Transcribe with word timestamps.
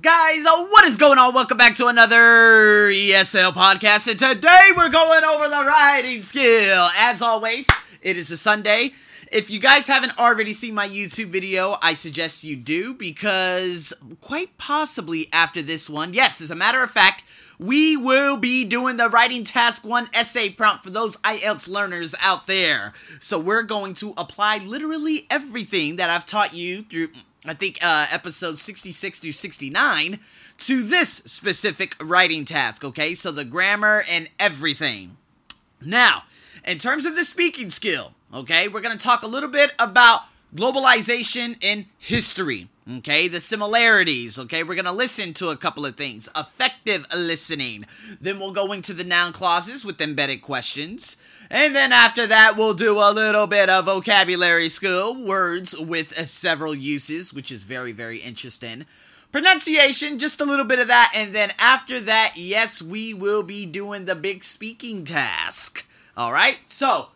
Guys, 0.00 0.46
uh, 0.46 0.64
what 0.66 0.84
is 0.84 0.96
going 0.96 1.18
on? 1.18 1.34
Welcome 1.34 1.56
back 1.56 1.74
to 1.78 1.88
another 1.88 2.88
ESL 2.88 3.50
podcast, 3.52 4.08
and 4.08 4.16
today 4.16 4.68
we're 4.76 4.90
going 4.90 5.24
over 5.24 5.48
the 5.48 5.64
writing 5.64 6.22
skill. 6.22 6.88
As 6.96 7.20
always, 7.20 7.66
it 8.00 8.16
is 8.16 8.30
a 8.30 8.36
Sunday. 8.36 8.92
If 9.30 9.50
you 9.50 9.60
guys 9.60 9.86
haven't 9.86 10.18
already 10.18 10.54
seen 10.54 10.74
my 10.74 10.88
YouTube 10.88 11.28
video, 11.28 11.76
I 11.82 11.94
suggest 11.94 12.44
you 12.44 12.56
do 12.56 12.94
because 12.94 13.92
quite 14.22 14.56
possibly 14.56 15.28
after 15.32 15.60
this 15.60 15.90
one, 15.90 16.14
yes, 16.14 16.40
as 16.40 16.50
a 16.50 16.54
matter 16.54 16.82
of 16.82 16.90
fact, 16.90 17.24
we 17.58 17.96
will 17.96 18.38
be 18.38 18.64
doing 18.64 18.96
the 18.96 19.10
writing 19.10 19.44
task 19.44 19.84
one 19.84 20.08
essay 20.14 20.48
prompt 20.48 20.84
for 20.84 20.90
those 20.90 21.16
IELTS 21.18 21.68
learners 21.68 22.14
out 22.20 22.46
there. 22.46 22.94
So 23.20 23.38
we're 23.38 23.64
going 23.64 23.94
to 23.94 24.14
apply 24.16 24.58
literally 24.58 25.26
everything 25.28 25.96
that 25.96 26.08
I've 26.08 26.26
taught 26.26 26.54
you 26.54 26.82
through 26.82 27.08
I 27.46 27.54
think 27.54 27.78
uh, 27.82 28.06
episode 28.10 28.58
66 28.58 29.20
through 29.20 29.32
69 29.32 30.18
to 30.58 30.82
this 30.82 31.10
specific 31.10 31.96
writing 32.00 32.44
task, 32.44 32.84
okay? 32.84 33.14
So 33.14 33.30
the 33.30 33.44
grammar 33.44 34.04
and 34.08 34.28
everything. 34.40 35.16
Now, 35.80 36.24
in 36.64 36.78
terms 36.78 37.04
of 37.06 37.16
the 37.16 37.24
speaking 37.24 37.70
skill, 37.70 38.12
okay, 38.32 38.68
we're 38.68 38.80
going 38.80 38.96
to 38.96 39.02
talk 39.02 39.22
a 39.22 39.28
little 39.28 39.48
bit 39.48 39.72
about 39.78 40.22
globalization 40.54 41.56
in 41.60 41.86
history, 41.98 42.68
okay? 42.98 43.28
The 43.28 43.40
similarities, 43.40 44.38
okay? 44.38 44.62
We're 44.62 44.74
going 44.74 44.84
to 44.86 44.92
listen 44.92 45.34
to 45.34 45.48
a 45.48 45.56
couple 45.56 45.84
of 45.84 45.96
things. 45.96 46.28
Effective 46.34 47.06
listening. 47.14 47.86
Then 48.20 48.38
we'll 48.38 48.52
go 48.52 48.72
into 48.72 48.94
the 48.94 49.04
noun 49.04 49.32
clauses 49.32 49.84
with 49.84 50.00
embedded 50.00 50.42
questions. 50.42 51.16
And 51.50 51.74
then 51.74 51.92
after 51.92 52.26
that, 52.26 52.56
we'll 52.56 52.74
do 52.74 52.98
a 52.98 53.12
little 53.12 53.46
bit 53.46 53.70
of 53.70 53.86
vocabulary 53.86 54.68
skill, 54.68 55.14
words 55.14 55.78
with 55.78 56.14
several 56.28 56.74
uses, 56.74 57.32
which 57.32 57.50
is 57.50 57.64
very, 57.64 57.92
very 57.92 58.18
interesting. 58.18 58.86
Pronunciation, 59.32 60.18
just 60.18 60.40
a 60.40 60.44
little 60.44 60.64
bit 60.64 60.78
of 60.78 60.88
that. 60.88 61.12
And 61.14 61.34
then 61.34 61.52
after 61.58 62.00
that, 62.00 62.32
yes, 62.36 62.80
we 62.80 63.12
will 63.12 63.42
be 63.42 63.66
doing 63.66 64.06
the 64.06 64.14
big 64.14 64.42
speaking 64.44 65.04
task. 65.04 65.84
All 66.18 66.32
right? 66.32 66.58
So, 66.66 67.06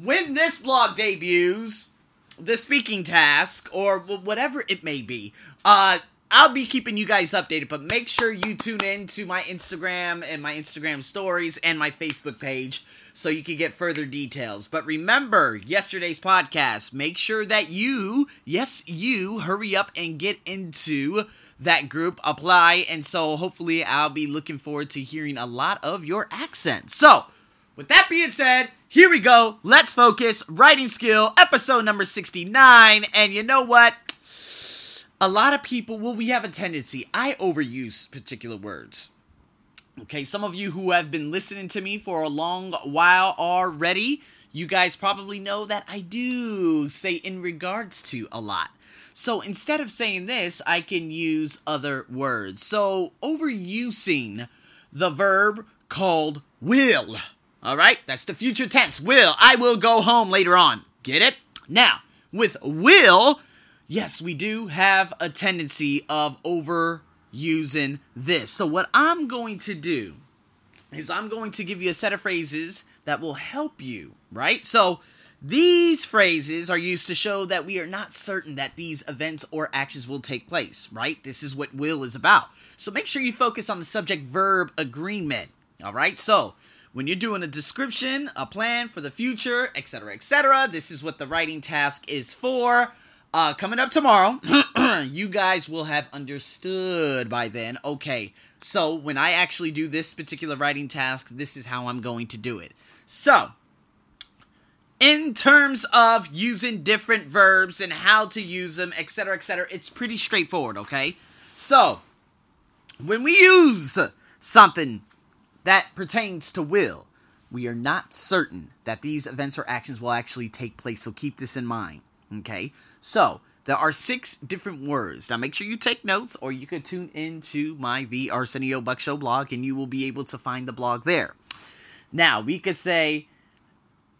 when 0.00 0.34
this 0.34 0.58
blog 0.58 0.96
debuts, 0.96 1.90
the 2.38 2.56
speaking 2.56 3.02
task, 3.02 3.68
or 3.72 3.98
whatever 3.98 4.64
it 4.68 4.84
may 4.84 5.02
be, 5.02 5.32
uh, 5.64 5.98
I'll 6.30 6.52
be 6.52 6.66
keeping 6.66 6.96
you 6.96 7.04
guys 7.04 7.32
updated, 7.32 7.68
but 7.68 7.82
make 7.82 8.08
sure 8.08 8.32
you 8.32 8.54
tune 8.54 8.82
in 8.82 9.08
to 9.08 9.26
my 9.26 9.42
Instagram 9.42 10.24
and 10.26 10.40
my 10.40 10.54
Instagram 10.54 11.02
stories 11.02 11.58
and 11.58 11.78
my 11.78 11.90
Facebook 11.90 12.38
page 12.40 12.84
so 13.12 13.28
you 13.28 13.42
can 13.42 13.56
get 13.56 13.74
further 13.74 14.04
details. 14.04 14.68
But 14.68 14.86
remember 14.86 15.56
yesterday's 15.56 16.18
podcast. 16.20 16.92
Make 16.92 17.18
sure 17.18 17.44
that 17.46 17.70
you, 17.70 18.28
yes, 18.44 18.84
you, 18.86 19.40
hurry 19.40 19.76
up 19.76 19.90
and 19.96 20.18
get 20.18 20.38
into 20.46 21.24
that 21.58 21.88
group, 21.88 22.20
apply, 22.24 22.86
and 22.88 23.04
so 23.04 23.36
hopefully 23.36 23.84
I'll 23.84 24.10
be 24.10 24.26
looking 24.26 24.58
forward 24.58 24.90
to 24.90 25.00
hearing 25.00 25.38
a 25.38 25.46
lot 25.46 25.82
of 25.84 26.04
your 26.04 26.26
accents. 26.30 26.96
So, 26.96 27.26
with 27.76 27.88
that 27.88 28.06
being 28.08 28.30
said, 28.30 28.70
here 28.88 29.10
we 29.10 29.20
go. 29.20 29.58
Let's 29.62 29.92
focus. 29.92 30.48
Writing 30.48 30.88
skill, 30.88 31.32
episode 31.36 31.84
number 31.84 32.04
69. 32.04 33.04
And 33.12 33.32
you 33.32 33.42
know 33.42 33.62
what? 33.62 33.94
A 35.20 35.28
lot 35.28 35.54
of 35.54 35.62
people, 35.62 35.98
well, 35.98 36.14
we 36.14 36.28
have 36.28 36.44
a 36.44 36.48
tendency, 36.48 37.06
I 37.14 37.34
overuse 37.40 38.10
particular 38.10 38.56
words. 38.56 39.10
Okay, 40.02 40.24
some 40.24 40.44
of 40.44 40.54
you 40.54 40.72
who 40.72 40.90
have 40.90 41.10
been 41.10 41.30
listening 41.30 41.68
to 41.68 41.80
me 41.80 41.98
for 41.98 42.22
a 42.22 42.28
long 42.28 42.72
while 42.84 43.34
already, 43.38 44.22
you 44.52 44.66
guys 44.66 44.96
probably 44.96 45.38
know 45.38 45.64
that 45.64 45.84
I 45.88 46.00
do 46.00 46.88
say 46.88 47.12
in 47.14 47.40
regards 47.40 48.02
to 48.10 48.28
a 48.30 48.40
lot. 48.40 48.70
So 49.12 49.40
instead 49.40 49.80
of 49.80 49.92
saying 49.92 50.26
this, 50.26 50.60
I 50.66 50.80
can 50.80 51.10
use 51.10 51.60
other 51.66 52.06
words. 52.10 52.66
So 52.66 53.12
overusing 53.22 54.48
the 54.92 55.10
verb 55.10 55.64
called 55.88 56.42
will. 56.60 57.16
All 57.64 57.78
right, 57.78 57.98
that's 58.06 58.26
the 58.26 58.34
future 58.34 58.68
tense. 58.68 59.00
Will. 59.00 59.32
I 59.40 59.56
will 59.56 59.78
go 59.78 60.02
home 60.02 60.28
later 60.28 60.54
on. 60.54 60.84
Get 61.02 61.22
it? 61.22 61.36
Now, 61.66 62.00
with 62.30 62.58
will, 62.62 63.40
yes, 63.88 64.20
we 64.20 64.34
do 64.34 64.66
have 64.66 65.14
a 65.18 65.30
tendency 65.30 66.04
of 66.08 66.36
over 66.44 67.00
using 67.32 68.00
this. 68.14 68.50
So, 68.50 68.66
what 68.66 68.90
I'm 68.92 69.28
going 69.28 69.58
to 69.60 69.74
do 69.74 70.16
is 70.92 71.08
I'm 71.08 71.30
going 71.30 71.52
to 71.52 71.64
give 71.64 71.80
you 71.80 71.88
a 71.88 71.94
set 71.94 72.12
of 72.12 72.20
phrases 72.20 72.84
that 73.06 73.20
will 73.20 73.34
help 73.34 73.80
you, 73.80 74.12
right? 74.30 74.66
So, 74.66 75.00
these 75.40 76.04
phrases 76.04 76.68
are 76.68 76.78
used 76.78 77.06
to 77.06 77.14
show 77.14 77.46
that 77.46 77.64
we 77.64 77.78
are 77.78 77.86
not 77.86 78.14
certain 78.14 78.56
that 78.56 78.76
these 78.76 79.02
events 79.08 79.44
or 79.50 79.70
actions 79.72 80.06
will 80.06 80.20
take 80.20 80.48
place, 80.48 80.88
right? 80.92 81.22
This 81.24 81.42
is 81.42 81.54
what 81.54 81.74
will 81.74 82.02
is 82.02 82.14
about. 82.14 82.48
So 82.78 82.90
make 82.90 83.06
sure 83.06 83.20
you 83.20 83.32
focus 83.32 83.68
on 83.68 83.78
the 83.78 83.84
subject 83.84 84.24
verb 84.24 84.72
agreement, 84.78 85.50
all 85.82 85.92
right? 85.92 86.18
So 86.18 86.54
when 86.94 87.08
you're 87.08 87.16
doing 87.16 87.42
a 87.42 87.48
description, 87.48 88.30
a 88.36 88.46
plan 88.46 88.86
for 88.88 89.00
the 89.00 89.10
future, 89.10 89.70
etc., 89.74 90.14
etc., 90.14 90.68
this 90.70 90.92
is 90.92 91.02
what 91.02 91.18
the 91.18 91.26
writing 91.26 91.60
task 91.60 92.08
is 92.08 92.32
for. 92.32 92.92
Uh, 93.34 93.52
coming 93.52 93.80
up 93.80 93.90
tomorrow, 93.90 94.40
you 95.02 95.28
guys 95.28 95.68
will 95.68 95.84
have 95.84 96.06
understood 96.12 97.28
by 97.28 97.48
then. 97.48 97.76
Okay, 97.84 98.32
so 98.60 98.94
when 98.94 99.18
I 99.18 99.32
actually 99.32 99.72
do 99.72 99.88
this 99.88 100.14
particular 100.14 100.54
writing 100.54 100.86
task, 100.86 101.30
this 101.30 101.56
is 101.56 101.66
how 101.66 101.88
I'm 101.88 102.00
going 102.00 102.28
to 102.28 102.38
do 102.38 102.60
it. 102.60 102.70
So, 103.06 103.48
in 105.00 105.34
terms 105.34 105.84
of 105.92 106.28
using 106.28 106.84
different 106.84 107.24
verbs 107.24 107.80
and 107.80 107.92
how 107.92 108.26
to 108.26 108.40
use 108.40 108.76
them, 108.76 108.92
etc., 108.96 109.34
etc., 109.34 109.66
it's 109.68 109.90
pretty 109.90 110.16
straightforward, 110.16 110.78
okay? 110.78 111.16
So, 111.56 112.02
when 113.04 113.24
we 113.24 113.36
use 113.36 113.98
something 114.38 115.02
that 115.64 115.88
pertains 115.94 116.52
to 116.52 116.62
will, 116.62 117.06
we 117.50 117.66
are 117.66 117.74
not 117.74 118.14
certain 118.14 118.70
that 118.84 119.02
these 119.02 119.26
events 119.26 119.58
or 119.58 119.68
actions 119.68 120.00
will 120.00 120.12
actually 120.12 120.48
take 120.48 120.76
place, 120.76 121.02
so 121.02 121.12
keep 121.12 121.38
this 121.38 121.56
in 121.56 121.66
mind, 121.66 122.02
okay? 122.38 122.72
So, 123.00 123.40
there 123.64 123.76
are 123.76 123.92
six 123.92 124.36
different 124.36 124.86
words. 124.86 125.30
Now, 125.30 125.38
make 125.38 125.54
sure 125.54 125.66
you 125.66 125.78
take 125.78 126.04
notes, 126.04 126.36
or 126.40 126.52
you 126.52 126.66
could 126.66 126.84
tune 126.84 127.10
into 127.14 127.76
my 127.76 128.04
The 128.04 128.30
Arsenio 128.30 128.80
Buck 128.80 129.00
Show 129.00 129.16
blog, 129.16 129.52
and 129.52 129.64
you 129.64 129.74
will 129.74 129.86
be 129.86 130.04
able 130.04 130.24
to 130.24 130.36
find 130.36 130.68
the 130.68 130.72
blog 130.72 131.04
there. 131.04 131.34
Now, 132.12 132.40
we 132.40 132.58
could 132.58 132.76
say, 132.76 133.26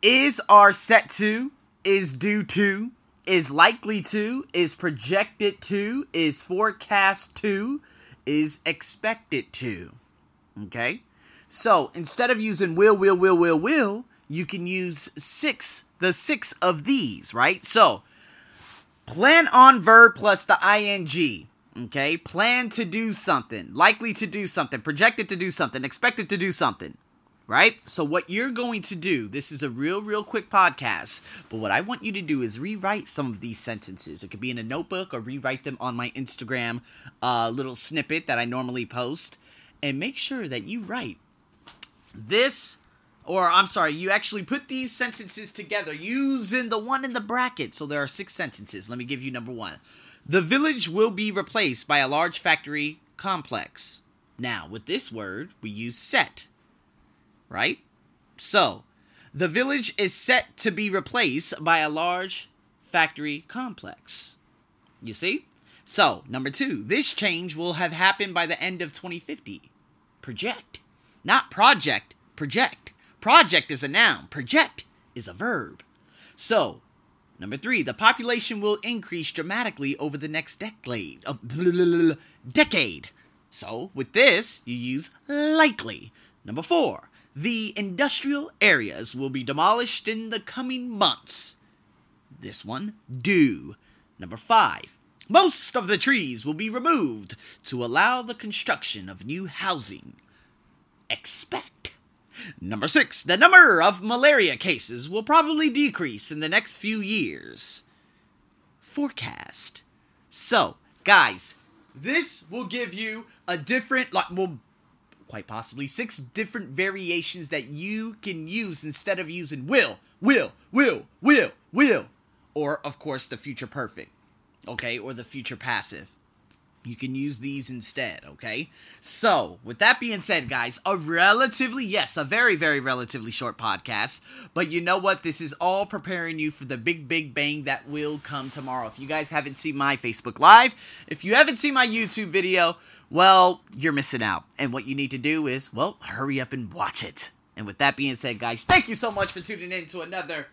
is 0.01 0.41
are 0.49 0.73
set 0.73 1.11
to, 1.11 1.53
is 1.85 2.13
due 2.15 2.43
to, 2.45 2.91
is 3.27 3.51
likely 3.51 4.01
to, 4.03 4.47
is 4.53 4.75
projected 4.75 5.61
to, 5.63 6.07
is 6.13 6.43
forecast 6.43 7.35
to, 7.37 7.81
is 8.25 8.61
expected 8.65 9.53
to. 9.55 9.93
Okay? 10.65 11.03
So, 11.49 11.91
instead 11.95 12.31
of 12.31 12.41
using 12.41 12.75
will, 12.75 12.97
will, 12.97 13.17
will, 13.17 13.37
will, 13.37 13.59
will, 13.59 14.05
you 14.29 14.47
can 14.47 14.67
use 14.67 15.11
six, 15.17 15.85
the 16.01 16.13
six 16.13 16.53
of 16.61 16.85
these, 16.85 17.33
right? 17.33 17.65
So, 17.65 18.03
Plan 19.07 19.49
on 19.49 19.81
verb 19.81 20.15
plus 20.15 20.45
the 20.47 20.59
ing. 20.65 21.49
Okay? 21.77 22.17
Plan 22.17 22.71
to 22.71 22.85
do 22.85 23.13
something, 23.13 23.75
likely 23.75 24.15
to 24.15 24.27
do 24.27 24.47
something, 24.47 24.81
projected 24.81 25.29
to 25.29 25.37
do 25.37 25.51
something, 25.51 25.85
expected 25.85 26.29
to 26.31 26.37
do 26.37 26.53
something. 26.53 26.97
Right? 27.47 27.77
So, 27.85 28.05
what 28.05 28.31
you're 28.31 28.51
going 28.51 28.81
to 28.83 28.95
do, 28.95 29.29
this 29.29 29.53
is 29.53 29.63
a 29.63 29.69
real, 29.69 30.01
real 30.01 30.25
quick 30.25 30.49
podcast, 30.49 31.21
but 31.51 31.59
what 31.59 31.71
I 31.71 31.83
want 31.83 32.03
you 32.03 32.11
to 32.13 32.23
do 32.23 32.41
is 32.41 32.59
rewrite 32.59 33.07
some 33.07 33.27
of 33.27 33.41
these 33.41 33.59
sentences. 33.59 34.23
It 34.23 34.31
could 34.31 34.41
be 34.41 34.51
in 34.51 34.57
a 34.57 34.63
notebook 34.63 35.13
or 35.13 35.21
rewrite 35.21 35.65
them 35.65 35.77
on 35.79 35.95
my 35.95 36.09
Instagram 36.17 36.81
uh, 37.23 37.51
little 37.51 37.77
snippet 37.77 38.27
that 38.27 38.39
I 38.39 38.47
normally 38.47 38.87
post. 38.87 39.37
And 39.83 39.99
make 39.99 40.17
sure 40.17 40.49
that 40.49 40.65
you 40.65 40.81
write 40.81 41.19
this 42.15 42.79
or 43.27 43.49
I'm 43.51 43.67
sorry, 43.67 43.93
you 43.93 44.11
actually 44.11 44.43
put 44.43 44.69
these 44.69 44.93
sentences 44.93 45.51
together 45.51 45.95
using 45.95 46.69
the 46.69 46.79
one 46.79 47.05
in 47.05 47.15
the 47.15 47.21
bracket. 47.21 47.75
So 47.75 47.87
there 47.87 48.03
are 48.03 48.09
six 48.09 48.35
sentences. 48.35 48.91
Let 48.91 48.99
me 48.99 49.05
give 49.05 49.23
you 49.23 49.31
number 49.31 49.53
one. 49.53 49.75
The 50.27 50.43
village 50.43 50.89
will 50.89 51.11
be 51.11 51.31
replaced 51.31 51.89
by 51.89 51.99
a 51.99 52.09
large 52.09 52.39
factory 52.39 53.01
complex. 53.17 54.03
Now, 54.39 54.67
with 54.69 54.87
this 54.87 55.13
word, 55.13 55.51
we 55.61 55.71
use 55.71 55.97
set, 55.97 56.47
right? 57.49 57.79
So, 58.37 58.85
the 59.33 59.49
village 59.49 59.95
is 59.97 60.13
set 60.13 60.57
to 60.59 60.71
be 60.71 60.91
replaced 60.91 61.55
by 61.63 61.79
a 61.79 61.89
large 61.89 62.49
factory 62.91 63.45
complex. 63.49 64.35
You 65.03 65.15
see? 65.15 65.47
So, 65.85 66.25
number 66.29 66.51
two, 66.51 66.83
this 66.83 67.13
change 67.13 67.55
will 67.55 67.75
have 67.75 67.93
happened 67.93 68.35
by 68.35 68.47
the 68.47 68.61
end 68.61 68.83
of 68.83 68.93
2050. 68.93 69.71
Project. 70.21 70.81
Not 71.25 71.51
project, 71.51 72.15
project. 72.37 72.93
Project 73.21 73.71
is 73.71 73.83
a 73.83 73.89
noun, 73.89 74.27
project 74.29 74.85
is 75.15 75.27
a 75.27 75.33
verb. 75.33 75.83
So, 76.37 76.83
number 77.39 77.57
three, 77.57 77.83
the 77.83 77.95
population 77.95 78.61
will 78.61 78.77
increase 78.83 79.33
dramatically 79.33 79.97
over 79.97 80.19
the 80.19 80.29
next 80.29 80.57
decade. 80.57 81.25
Uh, 81.27 81.35
decade. 82.47 83.09
So, 83.51 83.91
with 83.95 84.13
this, 84.13 84.61
you 84.65 84.77
use 84.77 85.11
likely. 85.27 86.13
Number 86.45 86.63
four, 86.63 87.09
the 87.35 87.73
industrial 87.77 88.51
areas 88.61 89.15
will 89.15 89.31
be 89.31 89.43
demolished 89.43 90.07
in 90.07 90.29
the 90.31 90.41
coming 90.41 90.91
months. 90.91 91.57
This 92.39 92.65
one, 92.65 92.95
due. 93.11 93.77
Number 94.19 94.37
five, 94.37 94.99
Most 95.29 95.75
of 95.75 95.89
the 95.89 95.97
trees 95.97 96.45
will 96.45 96.55
be 96.55 96.69
removed 96.69 97.37
to 97.65 97.83
allow 97.83 98.21
the 98.21 98.35
construction 98.35 99.09
of 99.09 99.25
new 99.25 99.47
housing. 99.47 100.17
Expect. 101.11 101.93
Number 102.61 102.89
six, 102.89 103.23
the 103.23 103.37
number 103.37 103.81
of 103.81 104.03
malaria 104.03 104.57
cases 104.57 105.09
will 105.09 105.23
probably 105.23 105.71
decrease 105.71 106.31
in 106.31 106.41
the 106.41 106.49
next 106.49 106.77
few 106.77 107.01
years. 107.01 107.85
Forecast. 108.81 109.83
So, 110.31 110.77
guys, 111.05 111.55
this 111.95 112.45
will 112.51 112.65
give 112.65 112.93
you 112.93 113.27
a 113.47 113.57
different, 113.57 114.13
like, 114.13 114.31
well, 114.31 114.59
quite 115.29 115.47
possibly 115.47 115.87
six 115.87 116.19
different 116.19 116.71
variations 116.71 117.49
that 117.49 117.69
you 117.69 118.17
can 118.23 118.49
use 118.49 118.85
instead 118.85 119.19
of 119.19 119.31
using 119.31 119.67
will, 119.67 119.99
will, 120.21 120.53
will, 120.73 121.07
will, 121.23 121.53
will, 121.73 122.07
or, 122.53 122.85
of 122.85 122.99
course, 122.99 123.27
the 123.27 123.37
future 123.37 123.67
perfect, 123.67 124.11
okay, 124.67 124.99
or 124.99 125.15
the 125.15 125.25
future 125.25 125.57
passive. 125.57 126.11
You 126.85 126.97
can 126.97 127.15
use 127.15 127.39
these 127.39 127.71
instead, 127.71 128.21
okay? 128.27 128.71
So, 129.01 129.59
with 129.65 129.79
that 129.79 130.01
being 130.01 130.21
said, 130.21 130.49
guys, 130.49 130.81
a 130.85 130.97
relatively, 130.97 131.85
yes, 131.85 132.17
a 132.17 132.25
very, 132.25 132.57
very 132.57 132.79
relatively 132.79 133.31
short 133.31 133.57
podcast. 133.57 134.21
But 134.53 134.71
you 134.71 134.81
know 134.81 134.99
what? 134.99 135.23
This 135.23 135.41
is 135.41 135.55
all 135.55 135.87
preparing 135.87 136.39
you 136.39 136.51
for 136.51 136.67
the 136.67 136.77
big, 136.77 137.09
big 137.09 137.33
bang 137.33 137.65
that 137.65 137.89
will 137.89 138.19
come 138.19 138.51
tomorrow. 138.51 138.87
If 138.87 138.99
you 138.99 139.07
guys 139.07 139.31
haven't 139.31 139.59
seen 139.59 139.77
my 139.77 139.97
Facebook 139.97 140.39
Live, 140.39 140.73
if 141.07 141.25
you 141.25 141.35
haven't 141.35 141.59
seen 141.59 141.73
my 141.75 141.87
YouTube 141.87 142.29
video, 142.29 142.77
well, 143.11 143.63
you're 143.75 143.93
missing 143.93 144.23
out. 144.23 144.45
And 144.59 144.73
what 144.73 144.87
you 144.87 144.95
need 144.95 145.11
to 145.13 145.19
do 145.19 145.47
is, 145.47 145.73
well, 145.73 145.97
hurry 146.01 146.41
up 146.41 146.53
and 146.53 146.73
watch 146.73 147.03
it. 147.03 147.31
And 147.57 147.67
with 147.67 147.79
that 147.79 147.97
being 147.97 148.17
said, 148.17 148.39
guys, 148.39 148.65
thank 148.65 148.89
you 148.89 148.95
so 148.95 149.11
much 149.11 149.33
for 149.33 149.41
tuning 149.41 149.73
in 149.73 149.87
to 149.87 150.03
another 150.03 150.49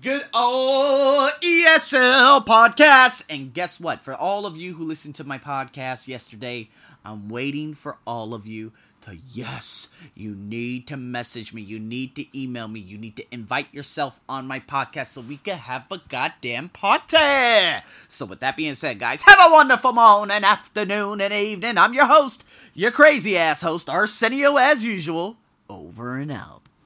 good 0.00 0.24
old 0.32 1.30
ESL 1.42 2.46
podcast. 2.46 3.24
And 3.28 3.52
guess 3.52 3.78
what? 3.78 4.02
For 4.02 4.14
all 4.14 4.46
of 4.46 4.56
you 4.56 4.74
who 4.74 4.84
listened 4.84 5.14
to 5.16 5.24
my 5.24 5.38
podcast 5.38 6.08
yesterday, 6.08 6.70
I'm 7.04 7.28
waiting 7.28 7.74
for 7.74 7.98
all 8.06 8.32
of 8.32 8.46
you 8.46 8.72
to 9.02 9.18
yes, 9.32 9.88
you 10.14 10.34
need 10.34 10.86
to 10.86 10.96
message 10.96 11.52
me, 11.52 11.62
you 11.62 11.78
need 11.78 12.14
to 12.16 12.38
email 12.38 12.68
me, 12.68 12.80
you 12.80 12.98
need 12.98 13.16
to 13.16 13.24
invite 13.30 13.72
yourself 13.72 14.20
on 14.28 14.46
my 14.46 14.60
podcast 14.60 15.06
so 15.06 15.22
we 15.22 15.38
can 15.38 15.56
have 15.56 15.84
a 15.90 16.00
goddamn 16.08 16.68
party. 16.68 17.82
So 18.08 18.26
with 18.26 18.40
that 18.40 18.56
being 18.56 18.74
said, 18.74 18.98
guys, 18.98 19.22
have 19.22 19.38
a 19.40 19.52
wonderful 19.52 19.92
morning, 19.92 20.44
afternoon, 20.44 21.20
and 21.20 21.32
evening. 21.32 21.78
I'm 21.78 21.94
your 21.94 22.06
host, 22.06 22.44
your 22.74 22.90
crazy 22.90 23.36
ass 23.36 23.62
host, 23.62 23.88
Arsenio 23.88 24.56
as 24.56 24.84
usual. 24.84 25.36
Over 25.68 26.18
and 26.18 26.32
out. 26.32 26.59